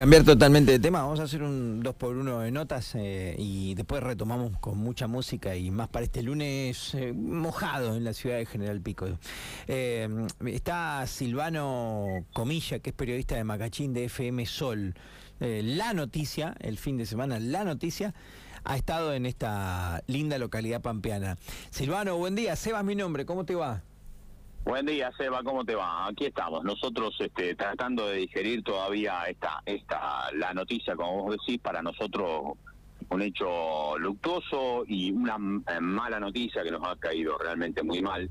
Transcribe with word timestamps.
Cambiar 0.00 0.22
totalmente 0.22 0.70
de 0.70 0.78
tema, 0.78 1.02
vamos 1.02 1.18
a 1.18 1.24
hacer 1.24 1.42
un 1.42 1.82
2 1.82 1.92
por 1.96 2.16
1 2.16 2.38
de 2.38 2.52
notas 2.52 2.94
eh, 2.94 3.34
y 3.36 3.74
después 3.74 4.00
retomamos 4.00 4.56
con 4.60 4.78
mucha 4.78 5.08
música 5.08 5.56
y 5.56 5.72
más 5.72 5.88
para 5.88 6.04
este 6.04 6.22
lunes 6.22 6.94
eh, 6.94 7.12
mojado 7.12 7.96
en 7.96 8.04
la 8.04 8.12
ciudad 8.12 8.36
de 8.36 8.46
General 8.46 8.80
Pico. 8.80 9.08
Eh, 9.66 10.08
está 10.46 11.04
Silvano 11.08 12.24
Comilla, 12.32 12.78
que 12.78 12.90
es 12.90 12.94
periodista 12.94 13.34
de 13.34 13.42
Macachín 13.42 13.92
de 13.92 14.04
FM 14.04 14.46
Sol. 14.46 14.94
la 15.40 15.92
noticia, 15.94 16.54
el 16.60 16.78
fin 16.78 16.96
de 16.96 17.04
semana, 17.04 17.40
la 17.40 17.64
noticia 17.64 18.14
ha 18.62 18.76
estado 18.76 19.12
en 19.14 19.26
esta 19.26 20.04
linda 20.06 20.38
localidad 20.38 20.80
pampeana. 20.80 21.38
Silvano, 21.70 22.16
buen 22.18 22.36
día, 22.36 22.54
Sebas 22.54 22.84
mi 22.84 22.94
nombre, 22.94 23.26
¿cómo 23.26 23.44
te 23.44 23.56
va? 23.56 23.82
Buen 24.64 24.84
día, 24.84 25.10
Seba, 25.16 25.42
¿cómo 25.42 25.64
te 25.64 25.74
va? 25.74 26.06
Aquí 26.06 26.26
estamos, 26.26 26.62
nosotros 26.62 27.16
este, 27.20 27.54
tratando 27.54 28.06
de 28.08 28.18
digerir 28.18 28.62
todavía 28.62 29.22
esta, 29.24 29.62
esta, 29.64 30.30
la 30.34 30.52
noticia, 30.52 30.94
como 30.94 31.22
vos 31.22 31.36
decís, 31.38 31.58
para 31.60 31.82
nosotros 31.82 32.52
un 33.10 33.22
hecho 33.22 33.96
luctuoso 33.98 34.84
y 34.86 35.10
una 35.10 35.36
eh, 35.68 35.80
mala 35.80 36.20
noticia 36.20 36.62
que 36.62 36.70
nos 36.70 36.86
ha 36.86 36.96
caído 36.96 37.38
realmente 37.38 37.82
muy 37.82 38.02
mal. 38.02 38.30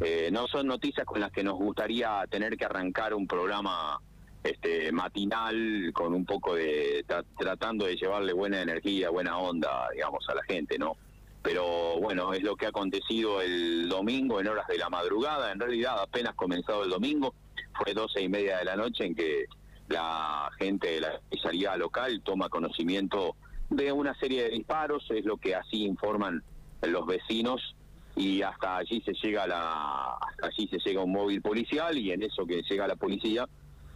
Eh, 0.00 0.30
no 0.32 0.46
son 0.48 0.66
noticias 0.66 1.06
con 1.06 1.20
las 1.20 1.30
que 1.30 1.44
nos 1.44 1.54
gustaría 1.54 2.24
tener 2.28 2.56
que 2.56 2.64
arrancar 2.64 3.14
un 3.14 3.26
programa 3.26 4.00
este 4.42 4.92
matinal 4.92 5.90
con 5.92 6.14
un 6.14 6.24
poco 6.24 6.54
de 6.54 7.04
tratando 7.36 7.86
de 7.86 7.96
llevarle 7.96 8.32
buena 8.32 8.62
energía, 8.62 9.10
buena 9.10 9.36
onda, 9.38 9.88
digamos, 9.92 10.28
a 10.28 10.34
la 10.34 10.42
gente, 10.44 10.78
¿no? 10.78 10.96
Pero 11.42 11.98
bueno, 12.00 12.32
es 12.32 12.42
lo 12.42 12.56
que 12.56 12.66
ha 12.66 12.70
acontecido 12.70 13.40
el 13.40 13.88
domingo 13.88 14.40
en 14.40 14.48
horas 14.48 14.66
de 14.66 14.78
la 14.78 14.88
madrugada, 14.88 15.52
en 15.52 15.60
realidad 15.60 16.00
apenas 16.00 16.34
comenzado 16.34 16.84
el 16.84 16.90
domingo, 16.90 17.34
fue 17.74 17.94
doce 17.94 18.20
y 18.20 18.28
media 18.28 18.58
de 18.58 18.64
la 18.64 18.76
noche 18.76 19.04
en 19.04 19.14
que 19.14 19.46
la 19.88 20.50
gente 20.58 20.92
de 20.92 21.00
la 21.00 21.20
comisaría 21.28 21.76
local 21.76 22.20
toma 22.22 22.48
conocimiento 22.48 23.36
de 23.70 23.92
una 23.92 24.14
serie 24.18 24.44
de 24.44 24.50
disparos, 24.50 25.06
es 25.10 25.24
lo 25.24 25.36
que 25.36 25.54
así 25.54 25.84
informan 25.84 26.42
los 26.82 27.06
vecinos 27.06 27.74
y 28.16 28.42
hasta 28.42 28.78
allí 28.78 29.00
se 29.02 29.12
llega 29.12 29.46
la 29.46 30.14
hasta 30.14 30.46
allí 30.48 30.68
se 30.68 30.78
llega 30.78 31.02
un 31.02 31.12
móvil 31.12 31.40
policial 31.40 31.96
y 31.96 32.10
en 32.10 32.22
eso 32.22 32.46
que 32.46 32.62
llega 32.62 32.86
la 32.86 32.96
policía 32.96 33.48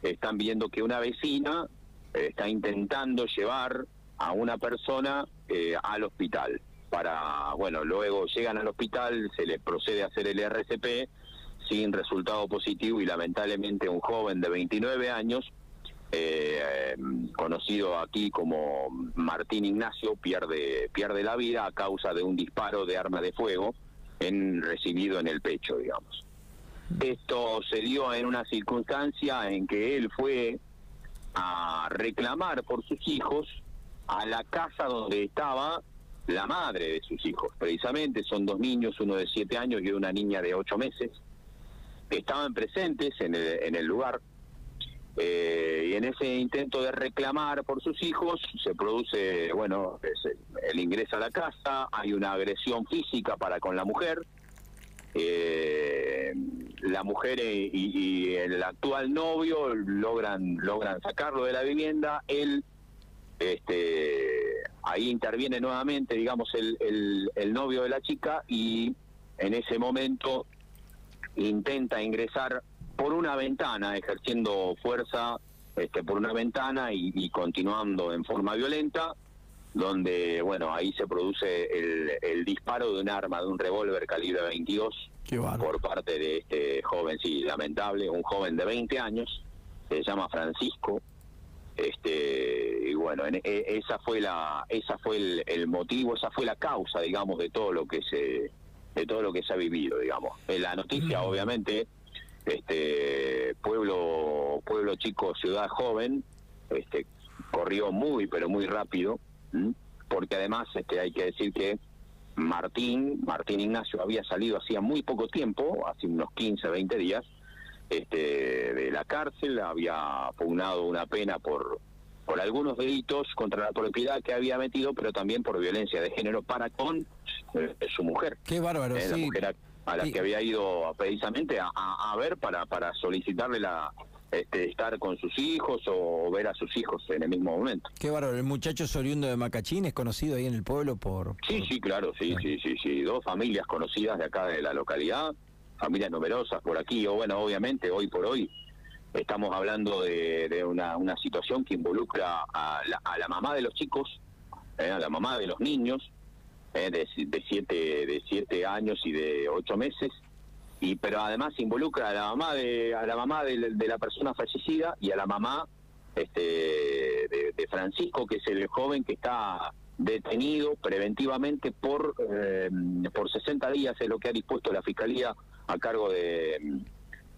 están 0.03 0.39
viendo 0.39 0.69
que 0.69 0.83
una 0.83 1.01
vecina 1.01 1.67
eh, 2.15 2.29
está 2.31 2.49
intentando 2.49 3.27
llevar 3.27 3.87
a 4.19 4.33
una 4.33 4.59
persona 4.59 5.25
eh, 5.49 5.75
al 5.83 6.05
hospital 6.05 6.61
para, 6.93 7.55
bueno, 7.57 7.85
luego 7.85 8.27
llegan 8.27 8.59
al 8.59 8.69
hospital, 8.69 9.31
se 9.35 9.47
les 9.47 9.59
procede 9.63 10.03
a 10.03 10.09
hacer 10.09 10.27
el 10.27 10.39
RCP 10.39 11.09
sin 11.67 11.91
resultado 11.91 12.47
positivo 12.47 13.01
y 13.01 13.07
lamentablemente 13.07 13.89
un 13.89 14.01
joven 14.01 14.43
de 14.43 14.51
29 14.51 15.11
años, 15.11 15.51
eh, 16.13 16.95
conocido 17.35 17.99
aquí 17.99 18.31
como 18.31 18.91
Martín 19.15 19.65
Ignacio, 19.65 20.17
pierde, 20.17 20.91
pierde 20.93 21.23
la 21.23 21.35
vida 21.37 21.65
a 21.65 21.73
causa 21.73 22.13
de 22.13 22.23
un 22.23 22.37
disparo 22.37 22.85
de 22.85 22.99
arma 22.99 23.23
de 23.23 23.33
fuego 23.33 23.75
en, 24.21 24.61
recibido 24.61 25.19
en 25.19 25.29
el 25.29 25.41
pecho, 25.41 25.79
digamos. 25.79 26.27
Esto 27.01 27.63
se 27.71 27.81
dio 27.81 28.13
en 28.13 28.27
una 28.27 28.45
circunstancia 28.45 29.51
en 29.51 29.67
que 29.67 29.97
él 29.97 30.11
fue 30.15 30.59
a 31.35 31.89
reclamar 31.89 32.63
por 32.65 32.85
sus 32.85 32.99
hijos 33.09 33.49
a 34.09 34.27
la 34.27 34.45
casa 34.45 34.85
donde 34.85 35.25
estaba 35.25 35.81
la 36.33 36.47
madre 36.47 36.93
de 36.93 37.01
sus 37.03 37.25
hijos. 37.27 37.53
Precisamente 37.59 38.23
son 38.25 38.47
dos 38.47 38.59
niños, 38.59 38.99
uno 39.01 39.17
de 39.17 39.27
siete 39.27 39.57
años 39.57 39.83
y 39.83 39.93
una 39.93 40.13
niña 40.13 40.43
de 40.43 40.55
ocho 40.55 40.79
meses, 40.79 41.11
que 42.11 42.19
estaban 42.19 42.53
presentes 42.55 43.15
en 43.21 43.35
el, 43.35 43.85
lugar. 43.85 44.21
Eh, 45.17 45.91
y 45.91 45.95
en 45.95 46.05
ese 46.05 46.27
intento 46.37 46.83
de 46.83 46.91
reclamar 46.91 47.65
por 47.65 47.83
sus 47.83 48.03
hijos 48.03 48.41
se 48.63 48.75
produce, 48.75 49.53
bueno, 49.53 50.01
el 50.71 50.81
ingreso 50.81 51.17
a 51.17 51.21
la 51.21 51.31
casa, 51.31 51.89
hay 51.93 52.13
una 52.13 52.33
agresión 52.33 52.87
física 52.87 53.37
para 53.37 53.61
con 53.61 53.77
la 53.77 53.85
mujer. 53.85 54.27
Eh, 55.15 56.33
la 56.81 57.05
mujer 57.05 57.39
y, 57.39 57.71
y, 57.73 58.35
el 58.35 58.63
actual 58.63 59.13
novio 59.13 59.75
logran 59.75 60.57
logran 60.57 61.03
sacarlo 61.03 61.45
de 61.45 61.53
la 61.53 61.63
vivienda. 61.63 62.23
Él 62.27 62.65
este, 63.43 64.52
ahí 64.83 65.11
interviene 65.11 65.61
nuevamente, 65.61 66.15
digamos, 66.15 66.53
el, 66.55 67.31
el, 67.35 67.53
novio 67.53 67.83
de 67.83 67.89
la 67.89 68.01
chica 68.01 68.43
y 68.49 68.95
en 69.39 69.55
ese 69.55 69.79
momento 69.79 70.47
intenta 71.37 72.03
ingresar 72.03 72.63
por 72.97 73.13
una 73.13 73.37
ventana, 73.37 73.97
ejerciendo 73.97 74.75
fuerza 74.83 75.37
este, 75.77 76.03
por 76.03 76.19
una 76.19 76.33
ventana 76.33 76.93
y, 76.93 77.29
continuando 77.31 78.13
en 78.13 78.25
forma 78.25 78.55
violenta, 78.55 79.15
donde, 79.75 80.43
bueno, 80.43 80.75
ahí 80.75 80.93
se 80.93 81.07
produce 81.07 81.65
el, 81.67 82.11
el 82.21 82.45
disparo 82.45 82.93
de 82.93 83.01
un 83.01 83.09
arma, 83.09 83.41
de 83.41 83.47
un 83.47 83.59
revólver 83.59 84.07
calibre 84.07 84.43
22 84.43 85.11
por 85.59 85.81
parte 85.81 86.19
de 86.19 86.39
este 86.39 86.83
joven, 86.83 87.19
sí, 87.19 87.43
lamentable, 87.43 88.11
un 88.11 88.23
joven 88.23 88.57
de 88.57 88.65
20 88.65 88.99
años, 88.99 89.43
se 89.89 90.03
llama 90.03 90.29
Francisco, 90.29 91.01
este 91.77 92.72
bueno 93.03 93.25
e, 93.27 93.41
esa 93.45 93.99
fue 93.99 94.21
la 94.21 94.65
esa 94.69 94.99
fue 94.99 95.43
el, 95.47 95.67
motivo 95.67 96.15
esa 96.15 96.31
fue 96.31 96.45
la 96.45 96.57
causa 96.57 97.01
digamos 97.01 97.39
de 97.39 97.51
todo 97.51 97.73
lo 97.73 97.87
que 97.87 98.01
se 98.03 98.51
de 98.95 99.07
todo 99.07 99.23
lo 99.23 99.33
que 99.33 99.43
se 99.43 99.53
ha 99.53 99.57
vivido 99.57 99.99
digamos. 99.99 100.39
La 100.49 100.75
noticia 100.77 101.23
obviamente 101.23 101.87
este 102.45 103.55
pueblo 103.63 104.61
pueblo 104.65 104.97
chico 104.97 105.35
ciudad 105.35 105.69
joven 105.69 106.25
este 106.71 107.07
corrió 107.51 107.93
muy 107.93 108.27
pero 108.27 108.49
muy 108.49 108.67
rápido 108.67 109.19
porque 110.09 110.37
además 110.37 110.69
este 110.75 111.01
hay 111.01 111.13
que 111.13 111.27
decir 111.27 111.53
que 111.53 111.79
Martín 112.37 113.23
Martín 113.27 113.61
Ignacio 113.61 114.03
había 114.03 114.25
salido 114.25 114.59
hacía 114.59 114.81
muy 114.81 115.03
poco 115.03 115.29
tiempo 115.29 115.87
hace 115.87 116.07
unos 116.07 116.31
15 116.35 116.69
20 116.69 116.97
días 116.97 117.25
este, 117.93 118.73
de 118.73 118.91
la 118.91 119.05
cárcel, 119.05 119.61
había 119.61 120.31
pugnado 120.39 120.85
una 120.85 121.05
pena 121.05 121.39
por, 121.39 121.79
por 122.25 122.41
algunos 122.41 122.77
delitos 122.77 123.29
contra 123.35 123.65
la 123.65 123.73
propiedad 123.73 124.23
que 124.23 124.33
había 124.33 124.59
metido, 124.59 124.95
pero 124.95 125.13
también 125.13 125.43
por 125.43 125.59
violencia 125.59 126.01
de 126.01 126.11
género 126.11 126.43
para 126.43 126.71
con 126.71 127.07
eh, 127.55 127.75
su 127.95 128.05
mujer. 128.05 128.39
Qué 128.45 128.61
bárbaro, 128.61 128.97
eh, 128.97 129.09
La 129.09 129.17
mujer 129.17 129.57
a, 129.87 129.97
la 129.97 130.05
que 130.05 130.19
había 130.19 130.41
ido 130.41 130.95
precisamente 130.97 131.59
a, 131.59 131.71
a, 131.75 132.17
ver 132.17 132.37
para, 132.37 132.67
para 132.67 132.93
solicitarle 132.95 133.59
la, 133.59 133.93
este, 134.31 134.71
estar 134.71 134.99
con 134.99 135.19
sus 135.19 135.37
hijos 135.39 135.83
o 135.87 136.31
ver 136.31 136.47
a 136.47 136.55
sus 136.55 136.75
hijos 136.77 137.03
en 137.11 137.25
el 137.25 137.29
mismo 137.29 137.57
momento. 137.57 137.91
Qué 137.99 138.11
bárbaro, 138.11 138.37
el 138.37 138.45
muchacho 138.45 138.85
es 138.85 138.97
oriundo 138.97 139.27
de 139.27 139.37
Macachín, 139.37 139.85
es 139.85 139.93
conocido 139.93 140.37
ahí 140.37 140.47
en 140.47 140.55
el 140.55 140.63
pueblo 140.63 140.97
por... 140.97 141.37
Sí, 141.47 141.65
sí, 141.69 141.81
claro, 141.81 142.13
sí, 142.19 142.35
sí, 142.41 142.59
sí, 142.61 142.75
sí, 142.83 143.03
dos 143.03 143.23
familias 143.25 143.67
conocidas 143.67 144.19
de 144.19 144.25
acá 144.25 144.47
de 144.47 144.63
la 144.63 144.73
localidad, 144.73 145.33
familias 145.79 146.11
numerosas 146.11 146.63
por 146.63 146.79
aquí, 146.79 147.07
o 147.07 147.15
bueno, 147.15 147.41
obviamente 147.41 147.91
hoy 147.91 148.07
por 148.07 148.25
hoy 148.25 148.49
estamos 149.15 149.55
hablando 149.55 150.03
de, 150.03 150.65
una, 150.65 150.97
una, 150.97 151.17
situación 151.17 151.65
que 151.65 151.75
involucra 151.75 152.45
a 152.53 152.81
la, 152.87 153.01
a 153.05 153.19
la 153.19 153.29
mamá 153.29 153.55
de 153.55 153.63
los 153.63 153.75
chicos, 153.75 154.21
eh, 154.79 154.91
a 154.91 154.99
la 154.99 155.09
mamá 155.09 155.39
de 155.39 155.47
los 155.47 155.61
niños, 155.61 156.11
eh, 156.75 156.91
de, 156.91 157.07
de, 157.27 157.45
siete, 157.49 157.75
de 158.07 158.23
siete 158.27 158.65
años 158.65 159.01
y 159.05 159.13
de 159.13 159.49
ocho 159.49 159.77
meses, 159.77 160.11
y 160.81 160.97
pero 160.97 161.21
además 161.21 161.53
involucra 161.59 162.09
a 162.09 162.13
la 162.15 162.23
mamá 162.29 162.55
de 162.55 162.95
a 162.95 163.07
la 163.07 163.15
mamá 163.15 163.45
de, 163.45 163.57
la 163.87 163.99
persona 163.99 164.35
fallecida 164.35 164.97
y 165.01 165.13
a 165.13 165.17
la 165.17 165.27
mamá 165.27 165.69
este 166.17 166.41
de, 166.41 167.67
Francisco 167.71 168.27
que 168.27 168.37
es 168.37 168.47
el 168.49 168.67
joven 168.67 169.05
que 169.05 169.13
está 169.13 169.73
detenido 169.97 170.75
preventivamente 170.75 171.71
por 171.71 172.15
eh, 172.19 172.69
por 173.15 173.31
60 173.31 173.71
días 173.71 173.95
es 174.01 174.09
lo 174.09 174.19
que 174.19 174.29
ha 174.29 174.33
dispuesto 174.33 174.73
la 174.73 174.83
fiscalía 174.83 175.35
a 175.69 175.79
cargo 175.79 176.11
de 176.11 176.83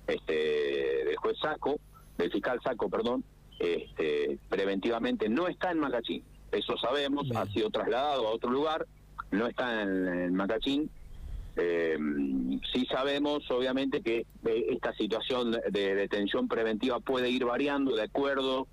este 0.07 1.05
del 1.05 1.17
juez 1.17 1.39
Saco, 1.41 1.79
del 2.19 2.31
fiscal 2.31 2.61
Saco, 2.63 2.89
perdón, 2.89 3.25
este, 3.59 4.39
preventivamente 4.49 5.29
no 5.29 5.49
está 5.49 5.71
en 5.71 5.81
Macachín. 5.81 6.23
Eso 6.53 6.77
sabemos, 6.77 7.27
ha 7.35 7.47
sido 7.47 7.71
trasladado 7.71 8.29
a 8.29 8.31
otro 8.31 8.51
lugar, 8.51 8.87
no 9.31 9.47
está 9.47 9.83
en, 9.83 10.35
Macachín. 10.35 10.91
Eh, 11.56 11.97
sí 12.73 12.87
sabemos, 12.87 13.49
obviamente, 13.51 14.03
que 14.03 14.27
eh, 14.45 14.67
esta 14.71 14.93
situación 14.95 15.53
de 15.53 15.95
detención 15.95 16.49
preventiva 16.49 17.00
puede 17.00 17.31
ir 17.31 17.45
variando 17.45 17.95
de 17.95 18.03
acuerdo 18.03 18.67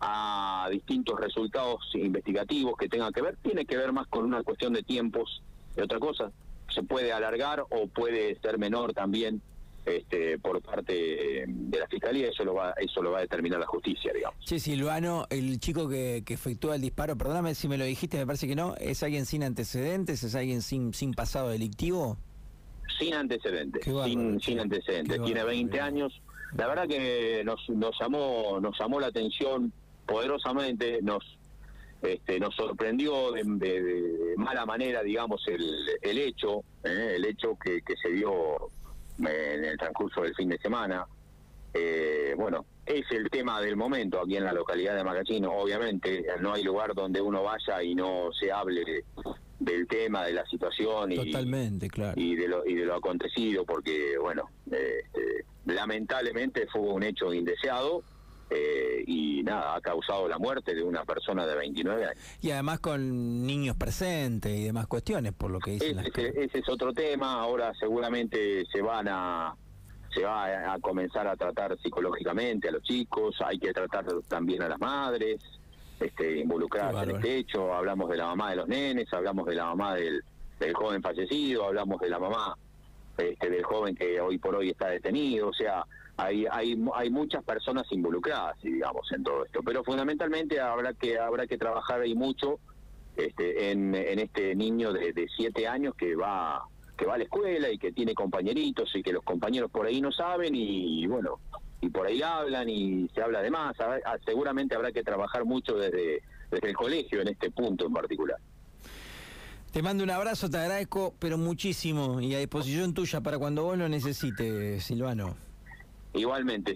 a 0.00 0.68
distintos 0.70 1.18
resultados 1.18 1.80
investigativos 1.94 2.74
que 2.78 2.88
tengan 2.88 3.12
que 3.12 3.22
ver. 3.22 3.36
Tiene 3.42 3.64
que 3.64 3.76
ver 3.76 3.92
más 3.92 4.06
con 4.06 4.24
una 4.24 4.42
cuestión 4.42 4.72
de 4.72 4.82
tiempos 4.82 5.42
y 5.76 5.80
otra 5.80 5.98
cosa 5.98 6.30
se 6.72 6.82
puede 6.82 7.12
alargar 7.12 7.64
o 7.70 7.88
puede 7.88 8.38
ser 8.40 8.58
menor 8.58 8.92
también 8.92 9.40
este, 9.88 10.38
por 10.38 10.60
parte 10.62 11.44
de 11.46 11.78
la 11.78 11.86
fiscalía, 11.86 12.28
eso 12.28 12.44
lo 12.44 12.54
va, 12.54 12.72
eso 12.72 13.02
lo 13.02 13.12
va 13.12 13.18
a 13.18 13.20
determinar 13.22 13.60
la 13.60 13.66
justicia, 13.66 14.12
digamos. 14.12 14.38
Sí, 14.44 14.58
Silvano, 14.58 15.26
el 15.30 15.58
chico 15.60 15.88
que, 15.88 16.22
que 16.24 16.34
efectúa 16.34 16.76
el 16.76 16.82
disparo, 16.82 17.16
perdóname 17.16 17.54
si 17.54 17.68
me 17.68 17.78
lo 17.78 17.84
dijiste, 17.84 18.18
me 18.18 18.26
parece 18.26 18.46
que 18.46 18.56
no, 18.56 18.74
¿es 18.76 19.02
alguien 19.02 19.26
sin 19.26 19.42
antecedentes? 19.42 20.22
¿Es 20.22 20.34
alguien 20.34 20.62
sin, 20.62 20.94
sin 20.94 21.14
pasado 21.14 21.48
delictivo? 21.48 22.16
Sin 22.98 23.14
antecedentes, 23.14 23.84
sin, 23.84 24.40
sin 24.40 24.60
antecedentes. 24.60 25.22
Tiene 25.22 25.44
20 25.44 25.80
años. 25.80 26.22
La 26.56 26.66
verdad 26.66 26.88
que 26.88 27.42
nos, 27.44 27.68
nos 27.68 27.94
llamó, 28.00 28.58
nos 28.60 28.78
llamó 28.78 28.98
la 29.00 29.08
atención 29.08 29.72
poderosamente 30.06 31.00
nos 31.02 31.22
este, 32.02 32.38
nos 32.38 32.54
sorprendió 32.54 33.32
de, 33.32 34.34
mala 34.36 34.64
manera, 34.64 35.02
digamos, 35.02 35.42
el, 35.48 35.60
el 36.00 36.18
hecho, 36.18 36.62
¿eh? 36.84 37.14
el 37.16 37.24
hecho 37.24 37.56
que, 37.58 37.82
que 37.82 37.94
se 37.96 38.10
dio 38.10 38.30
en 39.18 39.64
el 39.64 39.76
transcurso 39.78 40.22
del 40.22 40.34
fin 40.34 40.48
de 40.48 40.58
semana. 40.58 41.06
Eh, 41.74 42.34
bueno, 42.36 42.64
es 42.86 43.04
el 43.10 43.28
tema 43.30 43.60
del 43.60 43.76
momento 43.76 44.20
aquí 44.20 44.36
en 44.36 44.44
la 44.44 44.52
localidad 44.52 44.96
de 44.96 45.04
Macachino. 45.04 45.52
Obviamente, 45.52 46.24
no 46.40 46.52
hay 46.54 46.62
lugar 46.62 46.94
donde 46.94 47.20
uno 47.20 47.42
vaya 47.42 47.82
y 47.82 47.94
no 47.94 48.30
se 48.32 48.50
hable 48.50 49.04
del 49.58 49.86
tema, 49.86 50.24
de 50.24 50.32
la 50.32 50.46
situación 50.46 51.12
y, 51.12 51.16
Totalmente, 51.16 51.88
claro. 51.88 52.14
y, 52.20 52.36
de, 52.36 52.48
lo, 52.48 52.66
y 52.66 52.74
de 52.74 52.84
lo 52.84 52.94
acontecido, 52.94 53.64
porque, 53.64 54.16
bueno, 54.18 54.48
este, 54.66 55.44
lamentablemente 55.66 56.66
fue 56.72 56.82
un 56.82 57.02
hecho 57.02 57.32
indeseado. 57.34 58.02
Eh, 58.50 59.04
y 59.06 59.42
nada, 59.42 59.76
ha 59.76 59.80
causado 59.80 60.26
la 60.26 60.38
muerte 60.38 60.74
de 60.74 60.82
una 60.82 61.04
persona 61.04 61.46
de 61.46 61.54
29 61.54 62.04
años. 62.04 62.38
Y 62.40 62.50
además 62.50 62.80
con 62.80 63.46
niños 63.46 63.76
presentes 63.76 64.56
y 64.56 64.64
demás 64.64 64.86
cuestiones, 64.86 65.32
por 65.34 65.50
lo 65.50 65.58
que 65.58 65.72
dicen. 65.72 65.98
Ese, 65.98 66.28
ese 66.28 66.58
es 66.58 66.68
otro 66.68 66.92
tema, 66.92 67.40
ahora 67.40 67.72
seguramente 67.78 68.64
se 68.66 68.80
van 68.80 69.08
a 69.08 69.54
se 70.14 70.24
va 70.24 70.72
a 70.72 70.78
comenzar 70.78 71.28
a 71.28 71.36
tratar 71.36 71.76
psicológicamente 71.82 72.68
a 72.68 72.72
los 72.72 72.82
chicos, 72.82 73.36
hay 73.44 73.58
que 73.58 73.72
tratar 73.72 74.06
también 74.26 74.62
a 74.62 74.68
las 74.68 74.80
madres, 74.80 75.38
este, 76.00 76.38
involucrarse 76.38 77.02
en 77.02 77.16
este 77.16 77.36
hecho, 77.36 77.74
hablamos 77.74 78.08
de 78.08 78.16
la 78.16 78.26
mamá 78.26 78.50
de 78.50 78.56
los 78.56 78.68
nenes, 78.68 79.12
hablamos 79.12 79.46
de 79.46 79.54
la 79.54 79.66
mamá 79.66 79.94
del, 79.94 80.22
del 80.58 80.74
joven 80.74 81.02
fallecido, 81.02 81.66
hablamos 81.66 82.00
de 82.00 82.08
la 82.08 82.18
mamá 82.18 82.56
este, 83.18 83.50
del 83.50 83.64
joven 83.64 83.94
que 83.94 84.20
hoy 84.20 84.38
por 84.38 84.54
hoy 84.54 84.70
está 84.70 84.88
detenido, 84.88 85.48
o 85.48 85.52
sea, 85.52 85.84
hay, 86.16 86.46
hay, 86.50 86.76
hay 86.94 87.10
muchas 87.10 87.44
personas 87.44 87.86
involucradas, 87.90 88.60
digamos, 88.62 89.10
en 89.12 89.22
todo 89.22 89.44
esto, 89.44 89.60
pero 89.62 89.84
fundamentalmente 89.84 90.60
habrá 90.60 90.92
que, 90.94 91.18
habrá 91.18 91.46
que 91.46 91.58
trabajar 91.58 92.00
ahí 92.00 92.14
mucho 92.14 92.58
este, 93.16 93.70
en, 93.70 93.94
en 93.94 94.18
este 94.18 94.54
niño 94.54 94.92
de, 94.92 95.26
siete 95.36 95.66
años 95.66 95.94
que 95.96 96.14
va 96.14 96.62
que 96.96 97.06
va 97.06 97.14
a 97.14 97.18
la 97.18 97.24
escuela 97.24 97.70
y 97.70 97.78
que 97.78 97.92
tiene 97.92 98.12
compañeritos 98.12 98.94
y 98.96 99.04
que 99.04 99.12
los 99.12 99.22
compañeros 99.22 99.70
por 99.70 99.86
ahí 99.86 100.00
no 100.00 100.10
saben 100.10 100.52
y, 100.56 101.06
bueno, 101.06 101.38
y 101.80 101.90
por 101.90 102.08
ahí 102.08 102.22
hablan 102.22 102.68
y 102.68 103.08
se 103.14 103.22
habla 103.22 103.40
de 103.40 103.52
más. 103.52 103.76
Ah, 103.78 104.18
seguramente 104.26 104.74
habrá 104.74 104.90
que 104.90 105.04
trabajar 105.04 105.44
mucho 105.44 105.76
desde, 105.76 106.22
desde 106.50 106.68
el 106.68 106.74
colegio 106.74 107.20
en 107.20 107.28
este 107.28 107.52
punto 107.52 107.86
en 107.86 107.92
particular. 107.92 108.38
Te 109.72 109.82
mando 109.82 110.02
un 110.02 110.10
abrazo, 110.10 110.48
te 110.48 110.56
agradezco, 110.56 111.14
pero 111.18 111.36
muchísimo 111.36 112.20
y 112.20 112.34
a 112.34 112.38
disposición 112.38 112.94
tuya 112.94 113.20
para 113.20 113.38
cuando 113.38 113.64
vos 113.64 113.76
lo 113.76 113.88
necesites, 113.88 114.82
Silvano. 114.82 115.36
Igualmente, 116.14 116.66